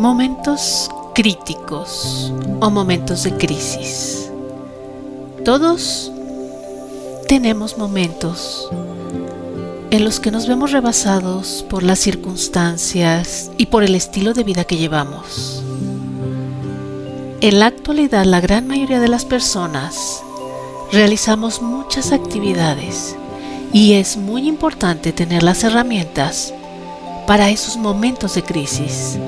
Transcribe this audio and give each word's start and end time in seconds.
Momentos 0.00 0.88
críticos 1.14 2.32
o 2.62 2.70
momentos 2.70 3.24
de 3.24 3.36
crisis. 3.36 4.30
Todos 5.44 6.10
tenemos 7.28 7.76
momentos 7.76 8.70
en 9.90 10.02
los 10.02 10.18
que 10.18 10.30
nos 10.30 10.48
vemos 10.48 10.72
rebasados 10.72 11.66
por 11.68 11.82
las 11.82 11.98
circunstancias 11.98 13.50
y 13.58 13.66
por 13.66 13.84
el 13.84 13.94
estilo 13.94 14.32
de 14.32 14.42
vida 14.42 14.64
que 14.64 14.78
llevamos. 14.78 15.62
En 17.42 17.58
la 17.58 17.66
actualidad 17.66 18.24
la 18.24 18.40
gran 18.40 18.66
mayoría 18.66 19.00
de 19.00 19.08
las 19.08 19.26
personas 19.26 20.22
realizamos 20.92 21.60
muchas 21.60 22.12
actividades 22.12 23.16
y 23.70 23.92
es 23.92 24.16
muy 24.16 24.48
importante 24.48 25.12
tener 25.12 25.42
las 25.42 25.62
herramientas 25.62 26.54
para 27.26 27.50
esos 27.50 27.76
momentos 27.76 28.34
de 28.34 28.42
crisis. 28.42 29.18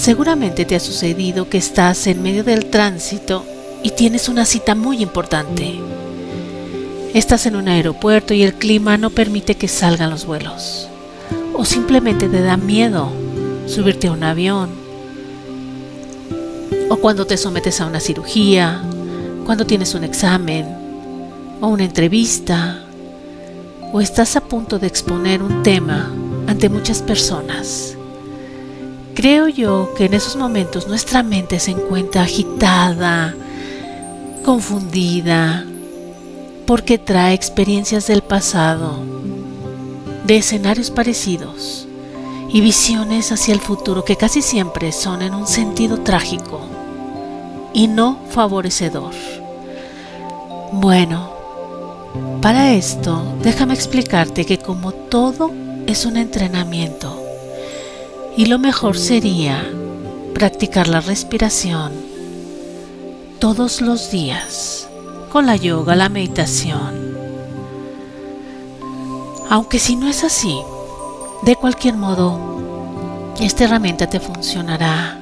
Seguramente 0.00 0.64
te 0.64 0.76
ha 0.76 0.80
sucedido 0.80 1.50
que 1.50 1.58
estás 1.58 2.06
en 2.06 2.22
medio 2.22 2.42
del 2.42 2.70
tránsito 2.70 3.44
y 3.82 3.90
tienes 3.90 4.30
una 4.30 4.46
cita 4.46 4.74
muy 4.74 5.02
importante. 5.02 5.78
Estás 7.12 7.44
en 7.44 7.54
un 7.54 7.68
aeropuerto 7.68 8.32
y 8.32 8.42
el 8.42 8.54
clima 8.54 8.96
no 8.96 9.10
permite 9.10 9.56
que 9.56 9.68
salgan 9.68 10.08
los 10.08 10.24
vuelos. 10.24 10.88
O 11.52 11.66
simplemente 11.66 12.30
te 12.30 12.40
da 12.40 12.56
miedo 12.56 13.12
subirte 13.66 14.08
a 14.08 14.12
un 14.12 14.24
avión. 14.24 14.70
O 16.88 16.96
cuando 16.96 17.26
te 17.26 17.36
sometes 17.36 17.82
a 17.82 17.86
una 17.86 18.00
cirugía, 18.00 18.80
cuando 19.44 19.66
tienes 19.66 19.94
un 19.94 20.04
examen 20.04 20.64
o 21.60 21.66
una 21.66 21.84
entrevista. 21.84 22.80
O 23.92 24.00
estás 24.00 24.34
a 24.36 24.40
punto 24.40 24.78
de 24.78 24.86
exponer 24.86 25.42
un 25.42 25.62
tema 25.62 26.10
ante 26.46 26.70
muchas 26.70 27.02
personas. 27.02 27.98
Creo 29.14 29.48
yo 29.48 29.92
que 29.96 30.06
en 30.06 30.14
esos 30.14 30.36
momentos 30.36 30.86
nuestra 30.86 31.22
mente 31.22 31.58
se 31.58 31.72
encuentra 31.72 32.22
agitada, 32.22 33.34
confundida, 34.44 35.64
porque 36.66 36.98
trae 36.98 37.34
experiencias 37.34 38.06
del 38.06 38.22
pasado, 38.22 38.98
de 40.24 40.36
escenarios 40.36 40.90
parecidos 40.90 41.88
y 42.48 42.60
visiones 42.60 43.32
hacia 43.32 43.52
el 43.52 43.60
futuro 43.60 44.04
que 44.04 44.16
casi 44.16 44.42
siempre 44.42 44.92
son 44.92 45.22
en 45.22 45.34
un 45.34 45.46
sentido 45.46 46.00
trágico 46.00 46.60
y 47.72 47.88
no 47.88 48.18
favorecedor. 48.30 49.12
Bueno, 50.72 51.32
para 52.40 52.72
esto 52.72 53.22
déjame 53.42 53.74
explicarte 53.74 54.46
que 54.46 54.58
como 54.58 54.92
todo 54.92 55.50
es 55.86 56.04
un 56.06 56.16
entrenamiento 56.16 57.29
y 58.36 58.46
lo 58.46 58.58
mejor 58.58 58.96
sería 58.96 59.64
practicar 60.34 60.88
la 60.88 61.00
respiración 61.00 61.92
todos 63.38 63.80
los 63.80 64.10
días 64.10 64.88
con 65.30 65.46
la 65.46 65.56
yoga, 65.56 65.96
la 65.96 66.08
meditación. 66.08 67.16
Aunque 69.48 69.78
si 69.78 69.96
no 69.96 70.08
es 70.08 70.24
así, 70.24 70.60
de 71.42 71.56
cualquier 71.56 71.96
modo, 71.96 72.38
esta 73.40 73.64
herramienta 73.64 74.06
te 74.06 74.20
funcionará. 74.20 75.18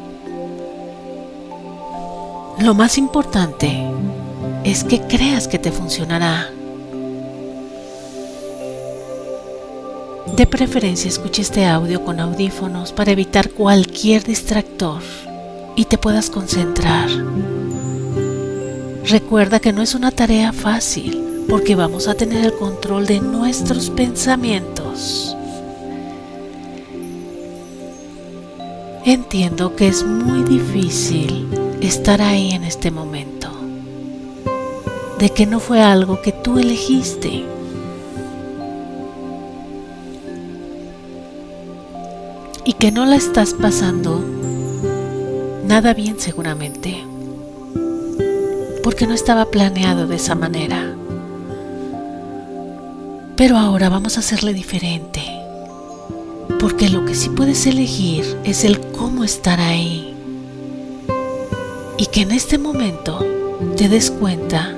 Lo 2.58 2.74
más 2.74 2.98
importante 2.98 3.86
es 4.64 4.84
que 4.84 5.00
creas 5.02 5.46
que 5.46 5.58
te 5.58 5.70
funcionará. 5.70 6.50
De 10.36 10.46
preferencia 10.46 11.08
escuche 11.08 11.42
este 11.42 11.66
audio 11.66 12.04
con 12.04 12.20
audífonos 12.20 12.92
para 12.92 13.10
evitar 13.12 13.50
cualquier 13.50 14.22
distractor 14.22 15.02
y 15.74 15.84
te 15.84 15.98
puedas 15.98 16.30
concentrar. 16.30 17.08
Recuerda 19.04 19.58
que 19.58 19.72
no 19.72 19.82
es 19.82 19.94
una 19.94 20.10
tarea 20.10 20.52
fácil 20.52 21.44
porque 21.48 21.74
vamos 21.74 22.08
a 22.08 22.14
tener 22.14 22.44
el 22.44 22.52
control 22.54 23.06
de 23.06 23.20
nuestros 23.20 23.90
pensamientos. 23.90 25.36
Entiendo 29.04 29.74
que 29.74 29.88
es 29.88 30.04
muy 30.04 30.42
difícil 30.42 31.48
estar 31.80 32.20
ahí 32.20 32.50
en 32.50 32.64
este 32.64 32.90
momento, 32.90 33.48
de 35.18 35.30
que 35.30 35.46
no 35.46 35.60
fue 35.60 35.80
algo 35.80 36.20
que 36.20 36.32
tú 36.32 36.58
elegiste 36.58 37.44
y 42.68 42.74
que 42.74 42.92
no 42.92 43.06
la 43.06 43.16
estás 43.16 43.54
pasando 43.54 44.22
nada 45.66 45.94
bien 45.94 46.20
seguramente, 46.20 47.02
porque 48.82 49.06
no 49.06 49.14
estaba 49.14 49.46
planeado 49.46 50.06
de 50.06 50.16
esa 50.16 50.34
manera. 50.34 50.94
Pero 53.36 53.56
ahora 53.56 53.88
vamos 53.88 54.18
a 54.18 54.20
hacerle 54.20 54.52
diferente, 54.52 55.22
porque 56.60 56.90
lo 56.90 57.06
que 57.06 57.14
sí 57.14 57.30
puedes 57.30 57.66
elegir 57.66 58.36
es 58.44 58.64
el 58.64 58.78
cómo 58.90 59.24
estar 59.24 59.60
ahí. 59.60 60.14
Y 61.96 62.04
que 62.04 62.20
en 62.20 62.32
este 62.32 62.58
momento 62.58 63.24
te 63.78 63.88
des 63.88 64.10
cuenta 64.10 64.76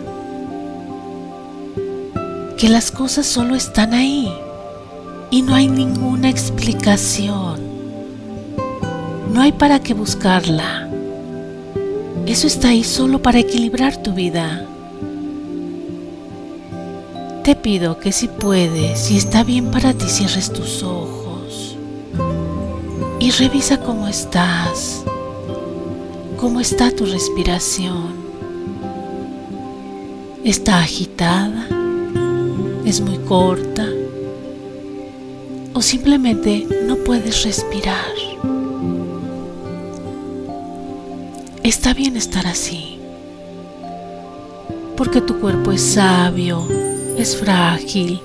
que 2.56 2.68
las 2.68 2.92
cosas 2.92 3.26
solo 3.26 3.56
están 3.56 3.94
ahí 3.94 4.32
y 5.32 5.42
no 5.42 5.56
hay 5.56 5.66
ninguna 5.66 6.30
explicación. 6.30 7.69
No 9.32 9.40
hay 9.42 9.52
para 9.52 9.80
qué 9.80 9.94
buscarla. 9.94 10.88
Eso 12.26 12.46
está 12.46 12.68
ahí 12.68 12.82
solo 12.82 13.22
para 13.22 13.38
equilibrar 13.38 14.02
tu 14.02 14.12
vida. 14.12 14.66
Te 17.44 17.54
pido 17.54 17.98
que 17.98 18.12
si 18.12 18.28
puedes, 18.28 18.98
si 18.98 19.16
está 19.16 19.44
bien 19.44 19.70
para 19.70 19.94
ti, 19.94 20.06
cierres 20.08 20.52
tus 20.52 20.82
ojos 20.82 21.76
y 23.20 23.30
revisa 23.30 23.78
cómo 23.80 24.08
estás, 24.08 25.04
cómo 26.36 26.60
está 26.60 26.90
tu 26.90 27.06
respiración. 27.06 28.14
¿Está 30.42 30.80
agitada? 30.80 31.68
¿Es 32.84 33.00
muy 33.00 33.18
corta? 33.18 33.86
¿O 35.72 35.82
simplemente 35.82 36.66
no 36.86 36.96
puedes 36.96 37.44
respirar? 37.44 38.10
Está 41.70 41.94
bien 41.94 42.16
estar 42.16 42.48
así, 42.48 42.98
porque 44.96 45.20
tu 45.20 45.38
cuerpo 45.38 45.70
es 45.70 45.80
sabio, 45.80 46.66
es 47.16 47.36
frágil 47.36 48.20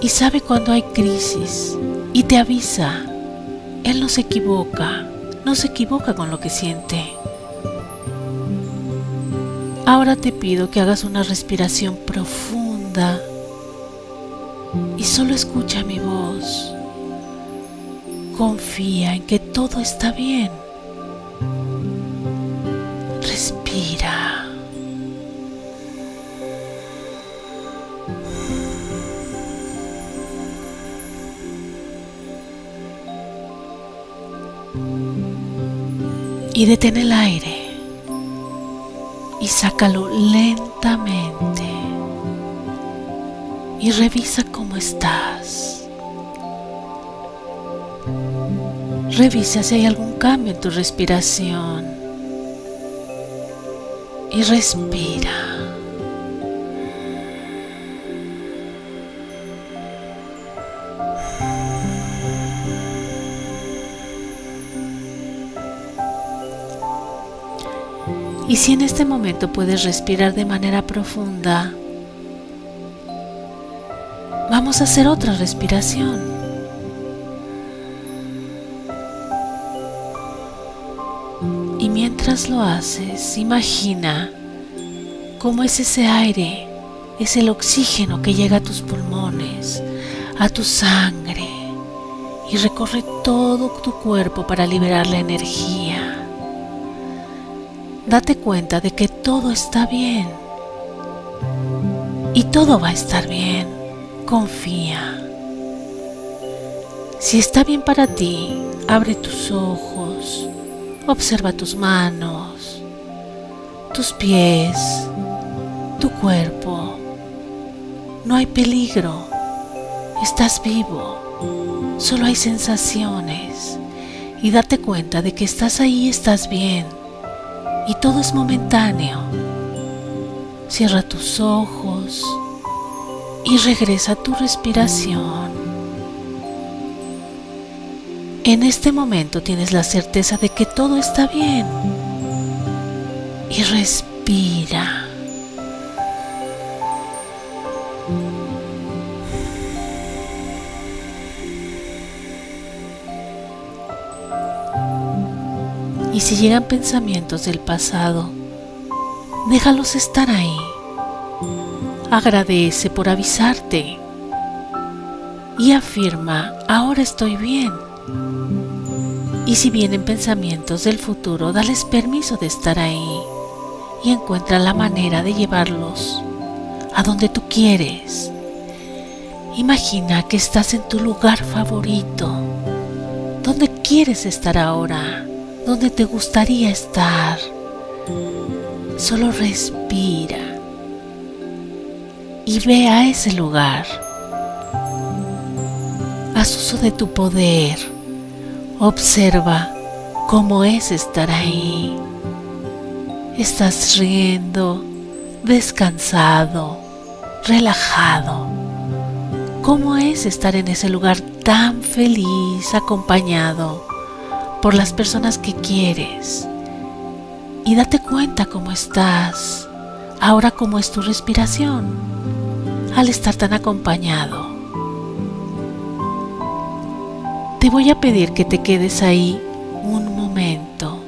y 0.00 0.08
sabe 0.08 0.40
cuando 0.40 0.72
hay 0.72 0.80
crisis 0.94 1.76
y 2.14 2.22
te 2.22 2.38
avisa. 2.38 3.04
Él 3.84 4.00
no 4.00 4.08
se 4.08 4.22
equivoca, 4.22 5.06
no 5.44 5.54
se 5.54 5.66
equivoca 5.66 6.14
con 6.14 6.30
lo 6.30 6.40
que 6.40 6.48
siente. 6.48 7.04
Ahora 9.84 10.16
te 10.16 10.32
pido 10.32 10.70
que 10.70 10.80
hagas 10.80 11.04
una 11.04 11.22
respiración 11.22 11.96
profunda 12.06 13.20
y 14.96 15.04
solo 15.04 15.34
escucha 15.34 15.84
mi 15.84 15.98
voz. 15.98 16.72
Confía 18.38 19.14
en 19.14 19.26
que 19.26 19.38
todo 19.38 19.78
está 19.80 20.10
bien. 20.12 20.50
Y 36.56 36.64
detén 36.64 36.96
el 36.96 37.12
aire 37.12 37.68
y 39.42 39.46
sácalo 39.46 40.08
lentamente 40.08 41.68
y 43.78 43.90
revisa 43.90 44.42
cómo 44.42 44.74
estás. 44.74 45.86
Revisa 49.10 49.62
si 49.62 49.74
hay 49.74 49.84
algún 49.84 50.14
cambio 50.14 50.54
en 50.54 50.60
tu 50.62 50.70
respiración 50.70 51.84
y 54.32 54.42
respira. 54.42 55.75
Y 68.48 68.56
si 68.56 68.72
en 68.72 68.82
este 68.82 69.04
momento 69.04 69.52
puedes 69.52 69.82
respirar 69.82 70.32
de 70.32 70.44
manera 70.44 70.82
profunda, 70.82 71.72
vamos 74.48 74.80
a 74.80 74.84
hacer 74.84 75.08
otra 75.08 75.34
respiración. 75.34 76.20
Y 81.80 81.88
mientras 81.88 82.48
lo 82.48 82.62
haces, 82.62 83.36
imagina 83.36 84.30
cómo 85.40 85.64
es 85.64 85.80
ese 85.80 86.06
aire, 86.06 86.68
es 87.18 87.36
el 87.36 87.48
oxígeno 87.48 88.22
que 88.22 88.34
llega 88.34 88.58
a 88.58 88.62
tus 88.62 88.80
pulmones, 88.80 89.82
a 90.38 90.48
tu 90.48 90.62
sangre 90.62 91.48
y 92.50 92.56
recorre 92.58 93.02
todo 93.24 93.70
tu 93.82 93.92
cuerpo 93.92 94.46
para 94.46 94.66
liberar 94.66 95.08
la 95.08 95.18
energía 95.18 95.85
Date 98.06 98.36
cuenta 98.36 98.80
de 98.80 98.92
que 98.92 99.08
todo 99.08 99.50
está 99.50 99.84
bien 99.84 100.28
y 102.34 102.44
todo 102.44 102.78
va 102.78 102.88
a 102.88 102.92
estar 102.92 103.26
bien. 103.26 103.66
Confía. 104.26 105.20
Si 107.18 107.40
está 107.40 107.64
bien 107.64 107.82
para 107.82 108.06
ti, 108.06 108.62
abre 108.86 109.16
tus 109.16 109.50
ojos, 109.50 110.48
observa 111.08 111.52
tus 111.52 111.74
manos, 111.74 112.80
tus 113.92 114.12
pies, 114.12 114.78
tu 115.98 116.08
cuerpo. 116.10 116.94
No 118.24 118.36
hay 118.36 118.46
peligro, 118.46 119.26
estás 120.22 120.62
vivo, 120.62 121.96
solo 121.98 122.26
hay 122.26 122.36
sensaciones 122.36 123.78
y 124.42 124.52
date 124.52 124.78
cuenta 124.78 125.22
de 125.22 125.34
que 125.34 125.44
estás 125.44 125.80
ahí, 125.80 126.08
estás 126.08 126.48
bien 126.48 126.86
y 127.86 127.94
todo 127.94 128.20
es 128.20 128.34
momentáneo. 128.34 129.20
Cierra 130.68 131.02
tus 131.02 131.40
ojos 131.40 132.22
y 133.44 133.58
regresa 133.58 134.16
tu 134.16 134.34
respiración. 134.34 135.50
En 138.44 138.62
este 138.62 138.92
momento 138.92 139.42
tienes 139.42 139.72
la 139.72 139.82
certeza 139.82 140.36
de 140.36 140.50
que 140.50 140.66
todo 140.66 140.96
está 140.96 141.26
bien. 141.26 141.66
Y 143.50 143.62
respira. 143.62 144.95
Y 156.16 156.20
si 156.20 156.36
llegan 156.36 156.62
pensamientos 156.62 157.44
del 157.44 157.58
pasado, 157.58 158.30
déjalos 159.50 159.94
estar 159.94 160.30
ahí. 160.30 160.56
Agradece 162.10 162.88
por 162.88 163.10
avisarte 163.10 163.98
y 165.58 165.72
afirma, 165.72 166.54
ahora 166.68 167.02
estoy 167.02 167.36
bien. 167.36 167.70
Y 169.44 169.56
si 169.56 169.68
vienen 169.68 170.06
pensamientos 170.06 170.84
del 170.84 170.98
futuro, 170.98 171.52
dales 171.52 171.84
permiso 171.84 172.38
de 172.38 172.46
estar 172.46 172.78
ahí 172.78 173.20
y 174.02 174.08
encuentra 174.12 174.58
la 174.58 174.72
manera 174.72 175.22
de 175.22 175.34
llevarlos 175.34 176.22
a 176.94 177.02
donde 177.02 177.28
tú 177.28 177.42
quieres. 177.50 178.32
Imagina 179.58 180.22
que 180.22 180.38
estás 180.38 180.72
en 180.72 180.88
tu 180.88 180.98
lugar 180.98 181.44
favorito, 181.44 182.34
donde 183.42 183.68
quieres 183.82 184.24
estar 184.24 184.56
ahora, 184.56 185.26
donde 185.66 185.90
te 185.90 186.04
gustaría 186.04 186.70
estar. 186.70 187.38
Solo 188.96 189.32
respira 189.32 190.38
y 192.46 192.60
ve 192.60 192.88
a 192.88 193.08
ese 193.08 193.32
lugar. 193.32 193.84
Haz 196.36 196.56
uso 196.56 196.78
de 196.78 196.92
tu 196.92 197.12
poder. 197.12 197.76
Observa 198.78 199.74
cómo 200.28 200.62
es 200.62 200.92
estar 200.92 201.30
ahí. 201.30 201.96
Estás 203.36 203.98
riendo, 203.98 204.84
descansado, 205.42 206.78
relajado. 207.44 208.46
¿Cómo 209.62 209.96
es 209.96 210.26
estar 210.26 210.54
en 210.54 210.68
ese 210.68 210.88
lugar 210.88 211.20
tan 211.42 211.82
feliz, 211.82 212.72
acompañado 212.72 213.95
por 214.62 214.74
las 214.74 214.92
personas 214.92 215.38
que 215.38 215.54
quieres? 215.54 216.46
Y 217.64 217.74
date 217.74 217.98
cuenta 217.98 218.46
cómo 218.46 218.70
estás, 218.70 219.68
ahora 220.20 220.50
cómo 220.50 220.78
es 220.78 220.92
tu 220.92 221.02
respiración 221.02 221.86
al 222.94 223.08
estar 223.08 223.34
tan 223.34 223.52
acompañado. 223.52 224.46
Te 227.60 227.70
voy 227.70 227.90
a 227.90 228.00
pedir 228.00 228.32
que 228.32 228.44
te 228.44 228.62
quedes 228.62 229.02
ahí 229.02 229.40
un 229.82 230.14
momento 230.14 231.00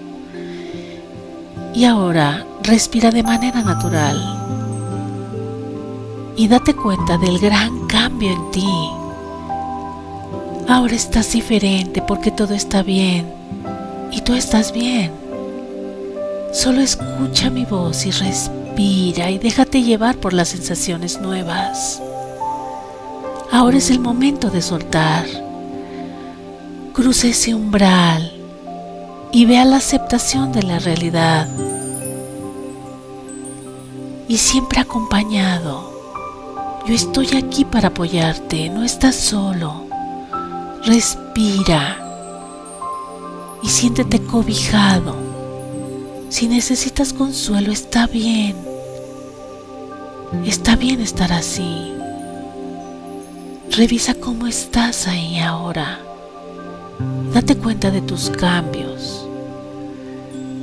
y 1.74 1.84
ahora 1.84 2.44
respira 2.62 3.10
de 3.10 3.22
manera 3.22 3.62
natural 3.62 4.38
y 6.36 6.48
date 6.48 6.74
cuenta 6.74 7.18
del 7.18 7.38
gran 7.38 7.86
cambio 7.86 8.32
en 8.32 8.50
ti. 8.50 8.90
Ahora 10.68 10.94
estás 10.94 11.32
diferente 11.32 12.02
porque 12.02 12.30
todo 12.30 12.54
está 12.54 12.82
bien 12.82 13.37
y 14.10 14.20
tú 14.22 14.34
estás 14.34 14.72
bien. 14.72 15.12
Solo 16.52 16.80
escucha 16.80 17.50
mi 17.50 17.64
voz 17.64 18.06
y 18.06 18.10
respira 18.10 19.30
y 19.30 19.38
déjate 19.38 19.82
llevar 19.82 20.16
por 20.16 20.32
las 20.32 20.48
sensaciones 20.48 21.20
nuevas. 21.20 22.00
Ahora 23.52 23.76
es 23.78 23.90
el 23.90 24.00
momento 24.00 24.50
de 24.50 24.62
soltar. 24.62 25.26
Cruza 26.92 27.28
ese 27.28 27.54
umbral 27.54 28.32
y 29.30 29.44
vea 29.44 29.64
la 29.64 29.76
aceptación 29.76 30.52
de 30.52 30.62
la 30.62 30.78
realidad. 30.78 31.48
Y 34.26 34.38
siempre 34.38 34.80
acompañado. 34.80 35.92
Yo 36.86 36.94
estoy 36.94 37.36
aquí 37.36 37.64
para 37.64 37.88
apoyarte, 37.88 38.70
no 38.70 38.84
estás 38.84 39.14
solo. 39.14 39.86
Respira 40.84 42.07
y 43.62 43.68
siéntete 43.68 44.20
cobijado. 44.20 45.16
Si 46.28 46.46
necesitas 46.46 47.12
consuelo, 47.12 47.72
está 47.72 48.06
bien. 48.06 48.56
Está 50.44 50.76
bien 50.76 51.00
estar 51.00 51.32
así. 51.32 51.94
Revisa 53.70 54.14
cómo 54.14 54.46
estás 54.46 55.06
ahí 55.06 55.38
ahora. 55.38 56.00
Date 57.32 57.56
cuenta 57.56 57.90
de 57.90 58.00
tus 58.00 58.28
cambios. 58.30 59.26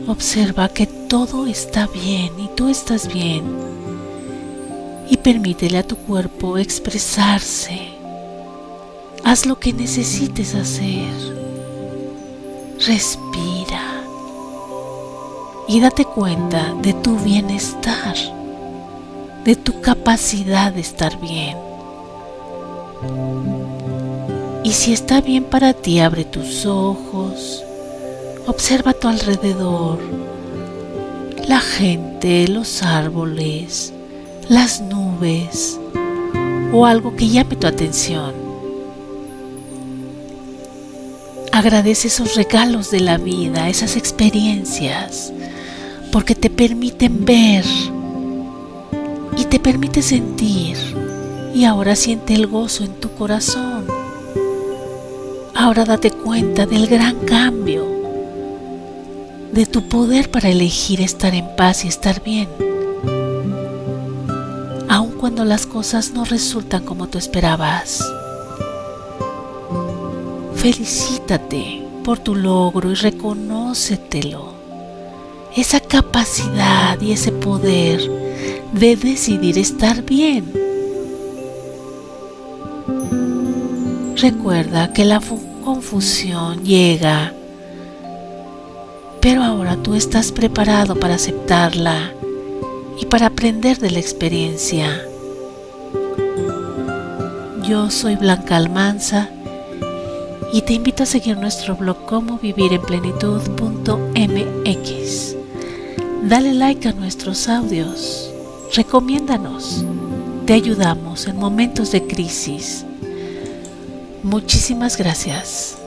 Observa 0.08 0.70
que 0.70 0.86
todo 0.86 1.48
está 1.48 1.88
bien 1.88 2.32
y 2.40 2.48
tú 2.56 2.70
estás 2.70 3.12
bien. 3.12 3.44
Y 5.10 5.18
permítele 5.18 5.80
a 5.80 5.88
tu 5.88 5.96
cuerpo 5.96 6.58
expresarse. 6.58 7.90
Haz 9.24 9.46
lo 9.46 9.60
que 9.60 9.74
necesites 9.74 10.54
hacer. 10.54 11.45
Respira. 12.80 14.04
Y 15.68 15.80
date 15.80 16.06
cuenta 16.06 16.74
de 16.82 16.94
tu 16.94 17.18
bienestar 17.18 18.16
de 19.46 19.56
tu 19.56 19.80
capacidad 19.80 20.74
de 20.74 20.82
estar 20.82 21.22
bien. 21.22 21.56
Y 24.64 24.72
si 24.72 24.92
está 24.92 25.22
bien 25.22 25.44
para 25.44 25.74
ti, 25.74 26.00
abre 26.00 26.26
tus 26.26 26.66
ojos, 26.66 27.64
observa 28.48 28.92
a 28.92 28.94
tu 28.96 29.08
alrededor, 29.08 30.00
la 31.48 31.60
gente, 31.60 32.48
los 32.48 32.82
árboles, 32.82 33.94
las 34.50 34.82
nubes 34.82 35.80
o 36.74 36.88
algo 36.88 37.16
que 37.16 37.30
llame 37.30 37.56
tu 37.56 37.68
atención. 37.68 38.45
Agradece 41.56 42.10
esos 42.10 42.36
regalos 42.36 42.92
de 42.92 43.00
la 43.00 43.18
vida, 43.18 43.70
esas 43.70 43.96
experiencias, 43.96 45.32
porque 46.12 46.36
te 46.36 46.50
permiten 46.50 47.24
ver 47.24 47.64
y 49.38 49.46
te 49.46 49.58
permite 49.62 50.02
sentir. 50.02 50.76
Y 51.54 51.64
ahora 51.64 51.96
siente 51.96 52.34
el 52.34 52.48
gozo 52.48 52.84
en 52.84 52.96
tu 52.96 53.10
corazón. 53.14 53.86
Ahora 55.56 55.86
date 55.86 56.12
cuenta 56.12 56.66
del 56.66 56.88
gran 56.88 57.20
cambio, 57.20 57.88
de 59.54 59.66
tu 59.66 59.88
poder 59.88 60.30
para 60.30 60.50
elegir 60.50 61.00
estar 61.00 61.34
en 61.34 61.56
paz 61.56 61.86
y 61.86 61.88
estar 61.88 62.22
bien. 62.22 62.50
Aun 64.90 65.12
cuando 65.12 65.46
las 65.46 65.66
cosas 65.66 66.12
no 66.12 66.26
resultan 66.26 66.84
como 66.84 67.08
tú 67.08 67.18
esperabas. 67.18 68.04
Felicítate 70.66 71.84
por 72.04 72.18
tu 72.18 72.34
logro 72.34 72.90
y 72.90 72.96
reconócetelo. 72.96 74.56
Esa 75.56 75.80
capacidad 75.80 77.00
y 77.00 77.12
ese 77.12 77.32
poder 77.32 78.02
de 78.74 78.96
decidir 78.96 79.60
estar 79.60 80.02
bien. 80.02 80.52
Recuerda 84.18 84.92
que 84.92 85.06
la 85.06 85.22
confusión 85.64 86.64
llega, 86.64 87.32
Pero 89.22 89.44
ahora 89.44 89.78
tú 89.78 89.94
estás 89.94 90.32
preparado 90.32 90.96
para 90.96 91.14
aceptarla 91.14 92.12
y 93.00 93.06
para 93.06 93.28
aprender 93.28 93.78
de 93.78 93.92
la 93.92 94.00
experiencia. 94.00 95.00
Yo 97.62 97.92
soy 97.92 98.16
Blanca 98.16 98.56
Almanza 98.58 99.30
y 100.54 100.62
te 100.62 100.74
invito 100.74 101.04
a 101.04 101.06
seguir 101.06 101.38
nuestro 101.38 101.76
blog 101.76 102.06
como 102.06 102.38
vivir 102.38 102.74
en. 102.74 105.36
Dale 106.24 106.54
like 106.54 106.88
a 106.88 106.94
nuestros 106.94 107.48
audios, 107.48 108.32
recomiéndanos, 108.74 109.86
te 110.46 110.54
ayudamos 110.54 111.28
en 111.28 111.38
momentos 111.38 111.92
de 111.92 112.08
crisis. 112.08 112.86
Muchísimas 114.24 114.98
gracias. 114.98 115.78